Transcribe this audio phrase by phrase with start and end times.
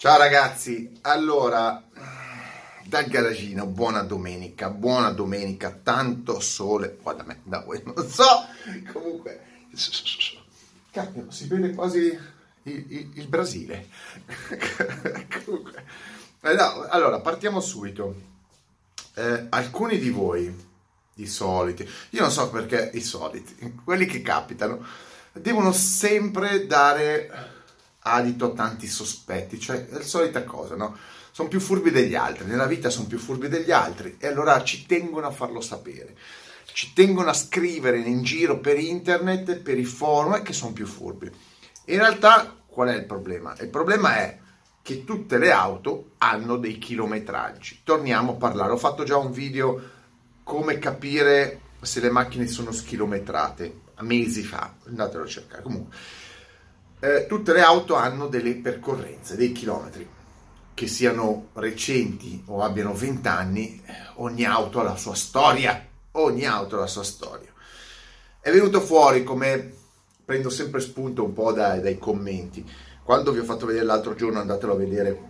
[0.00, 1.84] Ciao ragazzi, allora
[2.86, 8.24] dal garagino, buona domenica, buona domenica, tanto sole qua da me, da voi, non so,
[8.94, 9.44] comunque,
[10.90, 12.18] cacchio, si vede quasi
[12.62, 13.88] il, il, il Brasile.
[15.44, 15.84] comunque,
[16.40, 16.56] eh
[16.88, 18.14] allora partiamo subito.
[19.16, 20.66] Eh, alcuni di voi,
[21.16, 24.82] i soliti, io non so perché i soliti, quelli che capitano,
[25.34, 27.58] devono sempre dare
[28.00, 30.96] adito a tanti sospetti, cioè è la solita cosa, no?
[31.32, 34.86] Sono più furbi degli altri, nella vita sono più furbi degli altri e allora ci
[34.86, 36.16] tengono a farlo sapere,
[36.72, 41.30] ci tengono a scrivere in giro per internet, per i forum che sono più furbi.
[41.86, 43.54] In realtà qual è il problema?
[43.60, 44.38] Il problema è
[44.82, 47.80] che tutte le auto hanno dei chilometraggi.
[47.84, 49.98] Torniamo a parlare, ho fatto già un video
[50.42, 55.62] come capire se le macchine sono schilometrate, mesi fa, andatelo a cercare.
[55.62, 55.94] Comunque,
[57.00, 60.08] eh, tutte le auto hanno delle percorrenze, dei chilometri,
[60.74, 63.82] che siano recenti o abbiano 20 anni,
[64.16, 67.52] ogni auto ha la sua storia, ogni auto ha la sua storia.
[68.40, 69.72] È venuto fuori come
[70.24, 72.64] prendo sempre spunto un po' dai, dai commenti.
[73.02, 75.28] Quando vi ho fatto vedere l'altro giorno, andatelo a vedere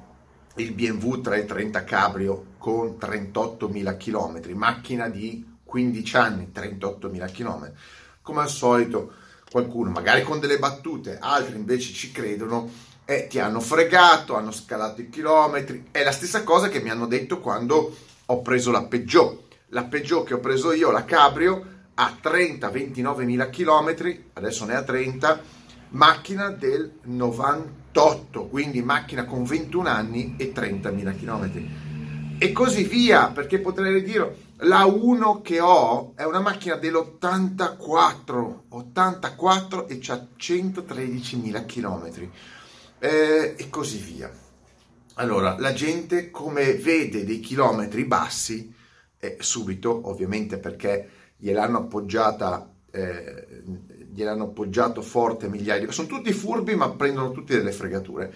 [0.56, 7.72] il BMW 330 Cabrio con 38.000 km, macchina di 15 anni, 38.000 km.
[8.22, 9.12] Come al solito,
[9.50, 12.70] qualcuno magari con delle battute, altri invece ci credono
[13.04, 15.88] e ti hanno fregato, hanno scalato i chilometri.
[15.90, 19.48] È la stessa cosa che mi hanno detto quando ho preso la Peugeot.
[19.70, 24.82] La Peugeot che ho preso io, la Cabrio, a 30-29 mila chilometri, adesso ne ha
[24.82, 25.40] 30,
[25.90, 31.68] macchina del 98, quindi macchina con 21 anni e 30 mila chilometri.
[32.38, 39.88] E così via, perché potrei dire la 1 che ho è una macchina dell'84, 84
[39.88, 42.28] e ha 113.000 km
[42.98, 44.30] eh, e così via.
[45.14, 48.74] Allora, la gente come vede dei chilometri bassi,
[49.18, 53.62] eh, subito, ovviamente perché gliel'hanno appoggiata, eh,
[54.12, 55.92] gliel'hanno appoggiato forte migliaia di...
[55.92, 58.32] Sono tutti furbi ma prendono tutti delle fregature.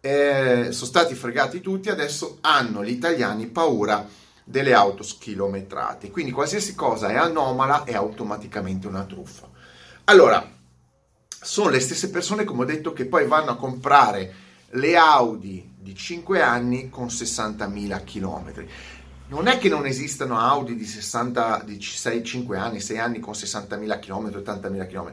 [0.00, 4.06] Eh, sono stati fregati tutti, adesso hanno gli italiani paura
[4.44, 6.10] delle auto schilometrate.
[6.10, 9.48] Quindi qualsiasi cosa è anomala è automaticamente una truffa.
[10.04, 10.46] Allora,
[11.28, 14.34] sono le stesse persone, come ho detto, che poi vanno a comprare
[14.70, 18.66] le Audi di 5 anni con 60.000 km.
[19.28, 23.32] Non è che non esistano Audi di 60, di 6, 5 anni, 6 anni con
[23.32, 25.12] 60.000 km, 80.000 km.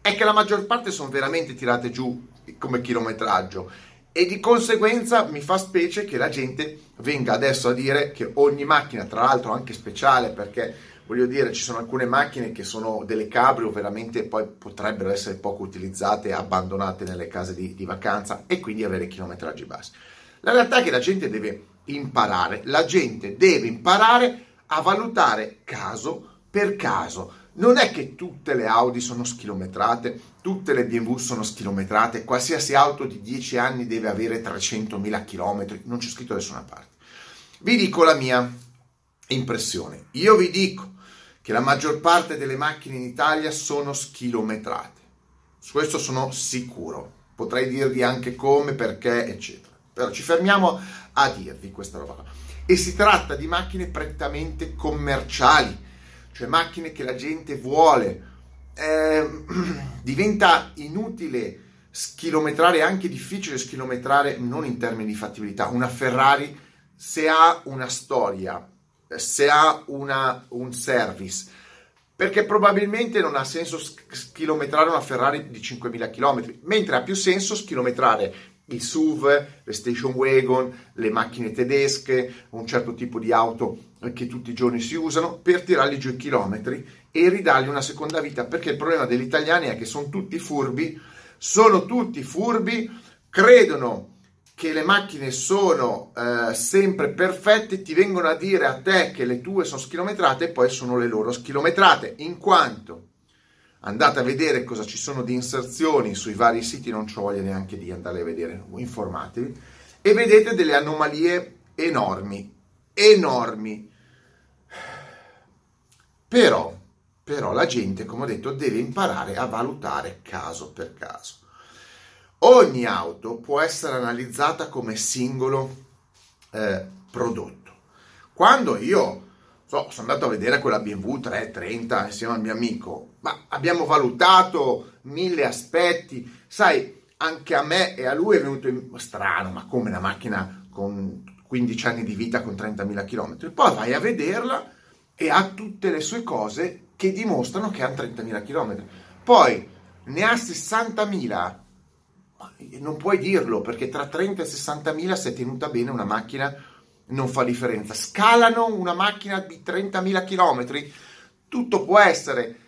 [0.00, 3.70] È che la maggior parte sono veramente tirate giù come chilometraggio
[4.16, 8.64] e di conseguenza mi fa specie che la gente venga adesso a dire che ogni
[8.64, 13.28] macchina, tra l'altro anche speciale, perché voglio dire ci sono alcune macchine che sono delle
[13.28, 18.84] cabrio veramente poi potrebbero essere poco utilizzate, abbandonate nelle case di, di vacanza e quindi
[18.84, 19.92] avere chilometraggi bassi.
[20.40, 26.26] La realtà è che la gente deve imparare, la gente deve imparare a valutare caso
[26.48, 32.24] per caso non è che tutte le Audi sono schilometrate, tutte le BMW sono schilometrate,
[32.24, 36.94] qualsiasi auto di 10 anni deve avere 300.000 km, non c'è scritto da nessuna parte.
[37.60, 38.52] Vi dico la mia
[39.28, 40.06] impressione.
[40.12, 40.94] Io vi dico
[41.40, 45.00] che la maggior parte delle macchine in Italia sono schilometrate.
[45.58, 47.12] Su questo sono sicuro.
[47.34, 49.74] Potrei dirvi anche come, perché, eccetera.
[49.92, 50.78] Però ci fermiamo
[51.12, 52.22] a dirvi questa roba.
[52.66, 55.84] E si tratta di macchine prettamente commerciali
[56.36, 58.34] cioè macchine che la gente vuole.
[58.74, 59.26] Eh,
[60.02, 61.60] diventa inutile
[61.90, 66.64] schilometrare, anche difficile schilometrare, non in termini di fattibilità, una Ferrari
[66.94, 68.68] se ha una storia,
[69.16, 71.46] se ha una, un service,
[72.14, 77.54] perché probabilmente non ha senso schilometrare una Ferrari di 5.000 km, mentre ha più senso
[77.54, 78.34] schilometrare
[78.66, 83.78] il SUV, le station wagon, le macchine tedesche, un certo tipo di auto
[84.12, 88.20] che tutti i giorni si usano per tirarli giù i chilometri e ridargli una seconda
[88.20, 91.00] vita perché il problema degli italiani è che sono tutti furbi,
[91.38, 92.90] sono tutti furbi,
[93.30, 94.14] credono
[94.54, 99.40] che le macchine sono eh, sempre perfette, ti vengono a dire a te che le
[99.40, 103.08] tue sono schilometrate e poi sono le loro schilometrate, in quanto
[103.80, 107.78] andate a vedere cosa ci sono di inserzioni sui vari siti, non ci voglio neanche
[107.78, 109.60] di andare a vedere, informatevi,
[110.02, 112.54] e vedete delle anomalie enormi,
[112.94, 113.90] enormi.
[116.28, 116.76] Però,
[117.22, 121.34] però la gente, come ho detto, deve imparare a valutare caso per caso.
[122.40, 125.84] Ogni auto può essere analizzata come singolo
[126.50, 127.72] eh, prodotto.
[128.32, 129.25] Quando io
[129.66, 134.92] so, sono andato a vedere quella BMW 330 insieme al mio amico, ma abbiamo valutato
[135.02, 138.88] mille aspetti, sai, anche a me e a lui è venuto in...
[138.96, 143.52] strano, ma come una macchina con 15 anni di vita con 30.000 km?
[143.52, 144.70] Poi vai a vederla
[145.14, 148.84] e ha tutte le sue cose che dimostrano che ha 30.000 km.
[149.24, 149.68] Poi
[150.04, 151.54] ne ha 60.000,
[152.80, 156.54] non puoi dirlo perché tra 30 e 60.000 se è tenuta bene una macchina
[157.08, 157.94] non fa differenza.
[157.94, 160.90] Scalano una macchina di 30.000 km,
[161.48, 162.58] tutto può essere,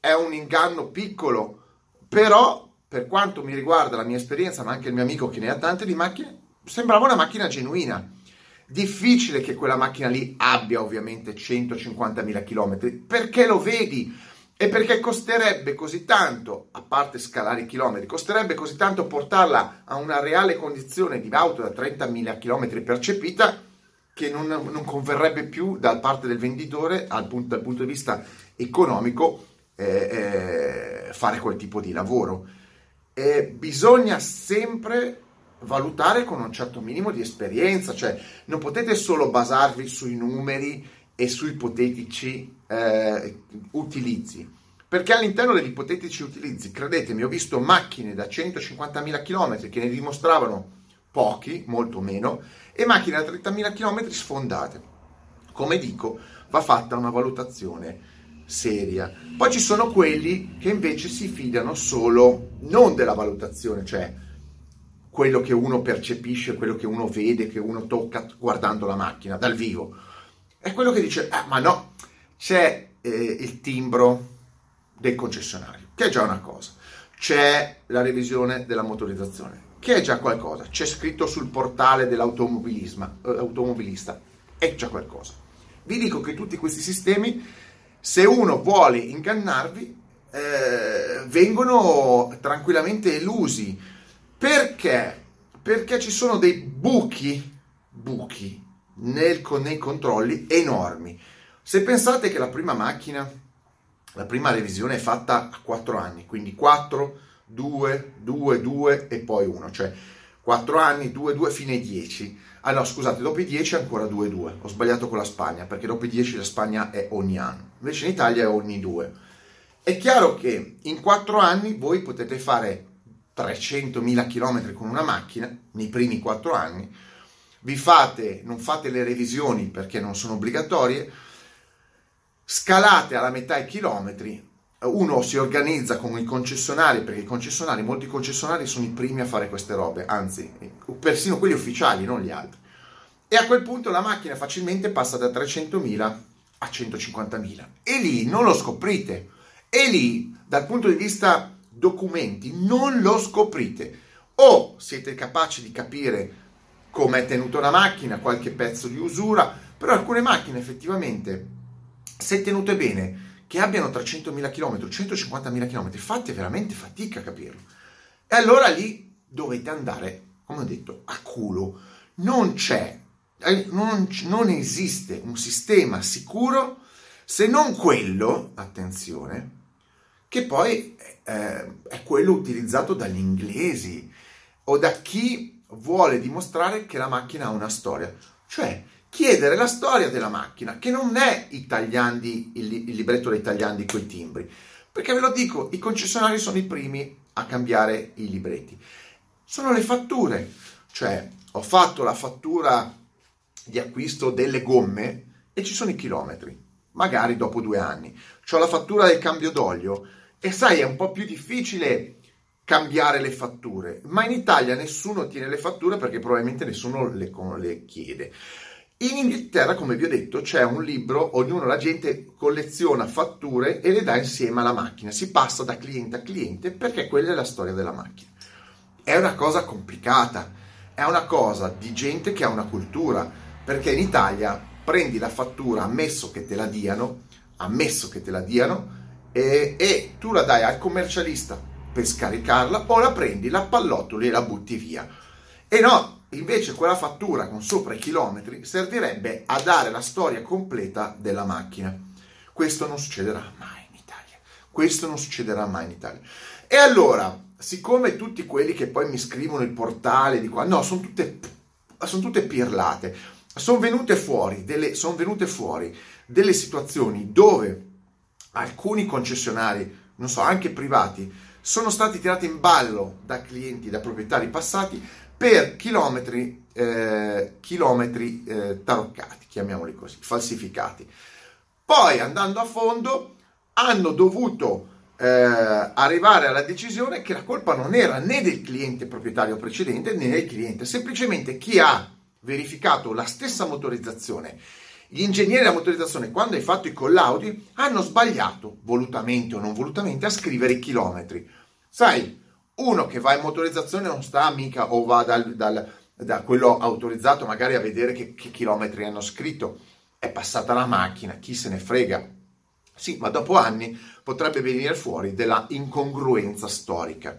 [0.00, 1.62] è un inganno piccolo,
[2.08, 5.50] però per quanto mi riguarda la mia esperienza, ma anche il mio amico che ne
[5.50, 8.10] ha tante di macchine, sembrava una macchina genuina.
[8.66, 15.74] Difficile che quella macchina lì abbia ovviamente 150.000 km, perché lo vedi e perché costerebbe
[15.74, 21.20] così tanto, a parte scalare i chilometri, costerebbe così tanto portarla a una reale condizione
[21.20, 23.72] di auto da 30.000 km percepita
[24.14, 28.24] che non, non, converrebbe più da parte del venditore punto, dal punto di vista
[28.54, 29.44] economico
[29.74, 29.84] eh,
[31.08, 32.46] eh, fare quel tipo di lavoro.
[33.12, 35.20] Eh, bisogna sempre
[35.60, 40.86] valutare con un certo minimo di esperienza, cioè non potete solo basarvi sui numeri
[41.16, 43.38] e su ipotetici eh,
[43.72, 44.48] utilizzi.
[44.86, 50.70] Perché all'interno degli ipotetici utilizzi, credetemi, ho visto macchine da 150.000 km che ne dimostravano
[51.10, 52.40] pochi, molto meno,
[52.76, 54.82] e macchine da 30.000 km sfondate.
[55.52, 56.18] Come dico,
[56.50, 58.12] va fatta una valutazione
[58.44, 59.12] seria.
[59.36, 64.12] Poi ci sono quelli che invece si fidano solo non della valutazione, cioè
[65.08, 69.54] quello che uno percepisce, quello che uno vede, che uno tocca guardando la macchina dal
[69.54, 69.94] vivo.
[70.58, 71.92] È quello che dice, ah, ma no,
[72.36, 74.32] c'è eh, il timbro
[74.98, 76.72] del concessionario, che è già una cosa.
[77.16, 80.64] C'è la revisione della motorizzazione, che è già qualcosa.
[80.70, 84.18] C'è scritto sul portale dell'automobilista, eh,
[84.56, 85.34] è già qualcosa.
[85.82, 87.46] Vi dico che tutti questi sistemi,
[88.00, 90.00] se uno vuole ingannarvi,
[90.30, 93.78] eh, vengono tranquillamente elusi.
[94.38, 95.22] Perché?
[95.60, 97.58] Perché ci sono dei buchi,
[97.90, 98.64] buchi
[98.94, 101.20] nel, nei controlli enormi.
[101.62, 103.30] Se pensate che la prima macchina,
[104.14, 109.46] la prima revisione è fatta a 4 anni, quindi 4, 2, 2, 2 e poi
[109.46, 109.92] 1, cioè
[110.40, 112.38] 4 anni, 2, 2 fine 10.
[112.62, 114.56] Ah no, scusate, dopo i 10 ancora 2, 2.
[114.60, 117.72] Ho sbagliato con la Spagna, perché dopo i 10 la Spagna è ogni anno.
[117.80, 119.12] Invece in Italia è ogni 2.
[119.82, 122.86] È chiaro che in 4 anni voi potete fare
[123.36, 126.94] 300.000 km con una macchina, nei primi 4 anni,
[127.60, 131.10] vi fate, non fate le revisioni perché non sono obbligatorie,
[132.44, 134.52] scalate alla metà i chilometri,
[134.84, 139.26] uno si organizza con i concessionari, perché i concessionari, molti concessionari sono i primi a
[139.26, 140.50] fare queste robe, anzi,
[140.98, 142.58] persino quelli ufficiali, non gli altri.
[143.28, 146.00] E a quel punto la macchina facilmente passa da 300.000
[146.58, 147.64] a 150.000.
[147.82, 149.28] E lì non lo scoprite.
[149.68, 154.00] E lì, dal punto di vista documenti, non lo scoprite.
[154.36, 156.42] O siete capaci di capire
[156.90, 161.46] come è tenuta una macchina, qualche pezzo di usura, però alcune macchine effettivamente,
[162.16, 167.60] se tenute bene, che abbiano 300.000 km, 150.000 km, fate veramente fatica a capirlo.
[168.26, 171.78] E allora lì dovete andare, come ho detto, a culo.
[172.14, 172.98] Non c'è,
[173.38, 176.80] eh, non, non esiste un sistema sicuro
[177.24, 179.50] se non quello, attenzione,
[180.26, 184.12] che poi eh, è quello utilizzato dagli inglesi
[184.64, 188.12] o da chi vuole dimostrare che la macchina ha una storia,
[188.48, 188.82] cioè
[189.14, 193.86] chiedere la storia della macchina, che non è i tagliandi, il, il libretto dei tagliandi
[193.88, 194.50] i timbri,
[194.90, 198.76] perché ve lo dico, i concessionari sono i primi a cambiare i libretti.
[199.44, 200.50] Sono le fatture,
[200.90, 202.92] cioè ho fatto la fattura
[203.64, 206.60] di acquisto delle gomme e ci sono i chilometri,
[206.92, 208.18] magari dopo due anni.
[208.50, 210.08] Ho la fattura del cambio d'olio
[210.40, 212.16] e sai, è un po' più difficile
[212.64, 217.84] cambiare le fatture, ma in Italia nessuno tiene le fatture perché probabilmente nessuno le, le
[217.84, 218.32] chiede.
[219.04, 223.92] In Inghilterra, come vi ho detto, c'è un libro, ognuno la gente colleziona fatture e
[223.92, 227.44] le dà insieme alla macchina, si passa da cliente a cliente perché quella è la
[227.44, 228.30] storia della macchina.
[229.02, 230.50] È una cosa complicata,
[230.94, 233.30] è una cosa di gente che ha una cultura,
[233.62, 237.24] perché in Italia prendi la fattura ammesso che te la diano,
[237.56, 241.60] ammesso che te la diano, e, e tu la dai al commercialista
[241.92, 245.06] per scaricarla o la prendi, la pallottoli e la butti via.
[245.68, 251.16] E no, invece quella fattura con sopra i chilometri servirebbe a dare la storia completa
[251.18, 251.96] della macchina.
[252.52, 254.38] Questo non succederà mai in Italia.
[254.70, 256.20] Questo non succederà mai in Italia.
[256.66, 261.00] E allora, siccome tutti quelli che poi mi scrivono il portale di qua, no, sono
[261.00, 261.38] tutte,
[262.04, 263.14] sono tutte pirlate,
[263.54, 267.86] sono venute fuori delle, sono venute fuori delle situazioni dove
[268.52, 274.48] alcuni concessionari, non so, anche privati, sono stati tirati in ballo da clienti, da proprietari
[274.48, 275.02] passati
[275.36, 281.08] per chilometri, eh, chilometri eh, taroccati, chiamiamoli così, falsificati.
[281.84, 283.34] Poi andando a fondo
[283.74, 289.56] hanno dovuto eh, arrivare alla decisione che la colpa non era né del cliente proprietario
[289.56, 292.10] precedente né del cliente, semplicemente chi ha
[292.40, 294.58] verificato la stessa motorizzazione.
[295.08, 300.26] Gli ingegneri della motorizzazione, quando hai fatto i collaudi, hanno sbagliato, volutamente o non volutamente,
[300.26, 301.48] a scrivere i chilometri.
[301.88, 302.42] Sai,
[302.76, 307.46] uno che va in motorizzazione non sta mica o va dal, dal, da quello autorizzato
[307.46, 309.78] magari a vedere che, che chilometri hanno scritto.
[310.18, 312.28] È passata la macchina, chi se ne frega.
[312.94, 317.38] Sì, ma dopo anni potrebbe venire fuori della incongruenza storica.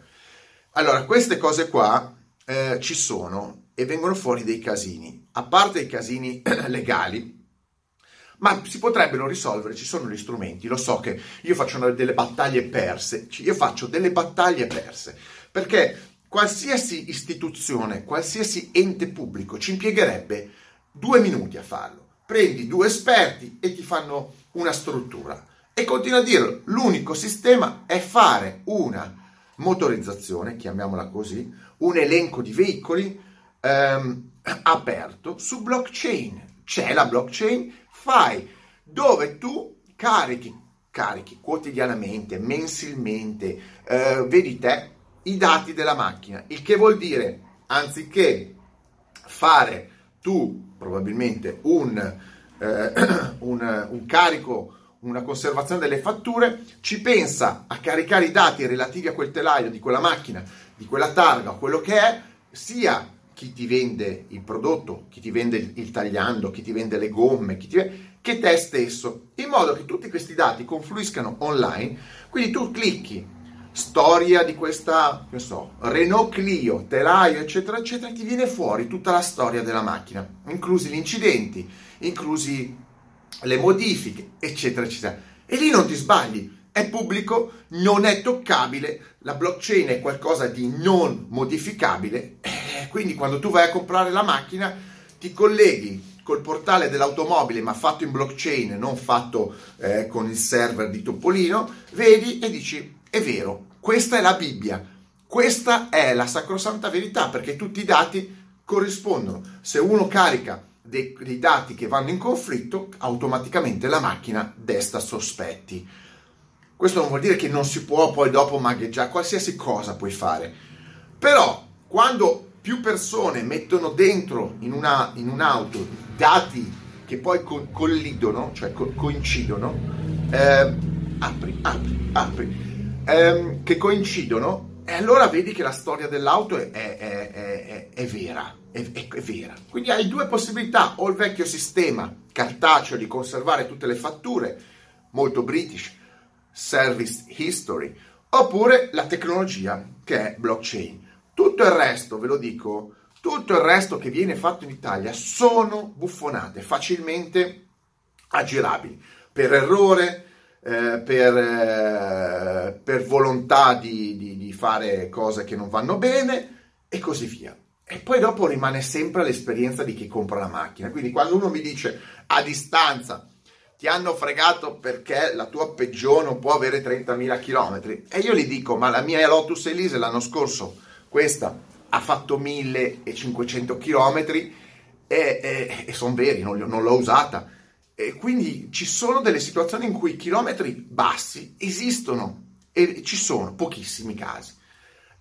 [0.72, 2.14] Allora, queste cose qua
[2.46, 5.28] eh, ci sono e vengono fuori dei casini.
[5.34, 7.45] A parte i casini legali,
[8.40, 12.64] ma si potrebbero risolvere, ci sono gli strumenti, lo so che io faccio delle battaglie
[12.64, 15.18] perse, io faccio delle battaglie perse,
[15.52, 20.52] perché qualsiasi istituzione, qualsiasi ente pubblico ci impiegherebbe
[20.92, 22.04] due minuti a farlo.
[22.26, 25.46] Prendi due esperti e ti fanno una struttura.
[25.74, 29.14] E continua a dire, l'unico sistema è fare una
[29.58, 33.20] motorizzazione, chiamiamola così, un elenco di veicoli
[33.60, 34.30] ehm,
[34.64, 36.44] aperto su blockchain.
[36.64, 37.74] C'è la blockchain,
[38.06, 38.48] fai
[38.84, 40.56] dove tu carichi,
[40.92, 44.92] carichi quotidianamente, mensilmente, eh, vedi te,
[45.24, 48.54] i dati della macchina, il che vuol dire, anziché
[49.12, 49.90] fare
[50.22, 51.98] tu probabilmente un,
[52.60, 52.94] eh,
[53.40, 59.14] un, un carico una conservazione delle fatture, ci pensa a caricare i dati relativi a
[59.14, 60.44] quel telaio di quella macchina,
[60.76, 65.74] di quella targa, quello che è, sia chi ti vende il prodotto, chi ti vende
[65.76, 69.86] il tagliando, chi ti vende le gomme, ti vende, che te stesso, in modo che
[69.86, 71.98] tutti questi dati confluiscano online.
[72.30, 73.34] Quindi tu clicchi
[73.72, 79.22] storia di questa, che so, Renault Clio, telaio, eccetera, eccetera, ti viene fuori tutta la
[79.22, 82.74] storia della macchina, inclusi gli incidenti, inclusi
[83.42, 85.22] le modifiche, eccetera, eccetera.
[85.46, 90.68] E lì non ti sbagli, è pubblico, non è toccabile, la blockchain è qualcosa di
[90.68, 92.35] non modificabile,
[92.96, 94.74] quindi quando tu vai a comprare la macchina
[95.20, 100.90] ti colleghi col portale dell'automobile ma fatto in blockchain, non fatto eh, con il server
[100.90, 104.82] di Topolino, vedi e dici è vero, questa è la Bibbia,
[105.28, 108.34] questa è la sacrosanta verità perché tutti i dati
[108.64, 109.42] corrispondono.
[109.60, 115.86] Se uno carica dei, dei dati che vanno in conflitto, automaticamente la macchina desta sospetti.
[116.78, 120.54] Questo non vuol dire che non si può poi dopo magheggiare, qualsiasi cosa puoi fare.
[121.20, 125.86] Però quando più persone mettono dentro in, una, in un'auto
[126.18, 126.74] dati
[127.06, 129.72] che poi co- collidono, cioè co- coincidono,
[130.32, 130.74] eh,
[131.20, 136.98] apri, apri, apri, eh, che coincidono, e allora vedi che la storia dell'auto è, è,
[136.98, 139.54] è, è vera, è, vera.
[139.70, 144.60] Quindi hai due possibilità, o il vecchio sistema cartaceo di conservare tutte le fatture,
[145.12, 145.94] molto british,
[146.52, 147.96] service history,
[148.30, 151.05] oppure la tecnologia che è blockchain.
[151.56, 155.90] Tutto il resto, ve lo dico, tutto il resto che viene fatto in Italia sono
[155.96, 157.68] buffonate, facilmente
[158.28, 160.26] aggirabili, per errore,
[160.60, 167.00] eh, per, eh, per, volontà di, di, di fare cose che non vanno bene e
[167.00, 167.56] così via.
[167.86, 170.92] E poi dopo rimane sempre l'esperienza di chi compra la macchina.
[170.92, 173.30] Quindi quando uno mi dice a distanza
[173.78, 178.46] ti hanno fregato perché la tua Peugeot non può avere 30.000 km e io gli
[178.46, 180.84] dico ma la mia Lotus Elise l'anno scorso
[181.16, 181.58] questa
[181.88, 184.52] ha fatto 1500 km e,
[185.08, 187.50] e, e sono veri, non, non l'ho usata
[187.96, 192.44] e quindi ci sono delle situazioni in cui i chilometri bassi esistono
[192.74, 194.56] e ci sono pochissimi casi.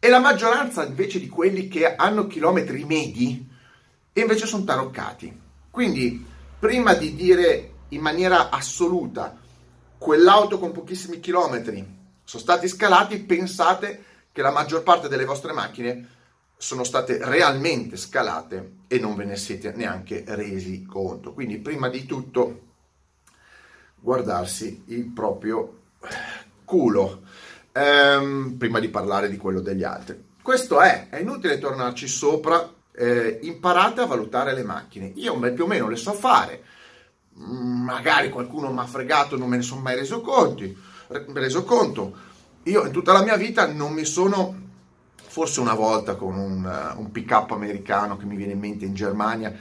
[0.01, 3.49] E la maggioranza invece di quelli che hanno chilometri medi
[4.15, 5.41] invece sono taroccati.
[5.71, 6.27] Quindi
[6.59, 9.39] prima di dire in maniera assoluta
[9.97, 11.87] quell'auto con pochissimi chilometri
[12.25, 16.09] sono stati scalati, pensate che la maggior parte delle vostre macchine
[16.57, 21.33] sono state realmente scalate e non ve ne siete neanche resi conto.
[21.33, 22.63] Quindi prima di tutto
[23.95, 25.83] guardarsi il proprio
[26.65, 27.23] piccolo,
[27.71, 30.33] ehm, prima di parlare di quello degli altri.
[30.43, 35.13] Questo è, è inutile tornarci sopra, eh, imparate a valutare le macchine.
[35.15, 36.63] Io più o meno le so fare,
[37.35, 40.65] magari qualcuno mi ha fregato, non me ne sono mai reso conto,
[41.33, 42.33] reso conto.
[42.65, 44.55] Io in tutta la mia vita non mi sono,
[45.17, 48.95] forse una volta con un, un pick up americano che mi viene in mente in
[48.95, 49.55] Germania,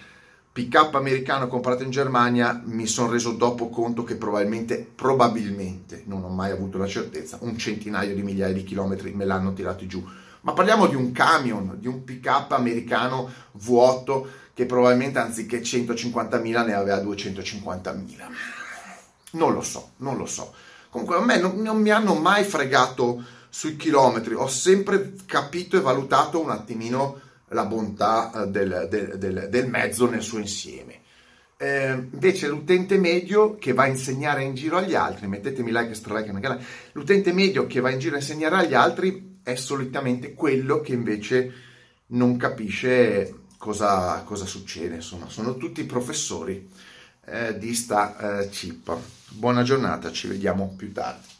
[0.53, 6.29] pick americano comprato in Germania, mi sono reso dopo conto che probabilmente, probabilmente, non ho
[6.29, 10.01] mai avuto la certezza, un centinaio di migliaia di chilometri me l'hanno tirato giù.
[10.41, 16.73] Ma parliamo di un camion, di un pick americano vuoto che probabilmente anziché 150.000 ne
[16.73, 18.27] aveva 250.000.
[19.31, 20.53] Non lo so, non lo so.
[20.93, 25.81] Comunque a me non, non mi hanno mai fregato sui chilometri, ho sempre capito e
[25.81, 31.01] valutato un attimino la bontà eh, del, del, del, del mezzo nel suo insieme.
[31.57, 35.95] Eh, invece l'utente medio che va a insegnare in giro agli altri, mettetemi like e
[35.95, 36.59] stralike,
[36.91, 41.53] l'utente medio che va in giro a insegnare agli altri è solitamente quello che invece
[42.09, 46.69] non capisce cosa, cosa succede, insomma, sono tutti professori
[47.25, 48.95] eh, di sta eh, chip.
[49.29, 51.32] Buona giornata, ci vediamo più tardi.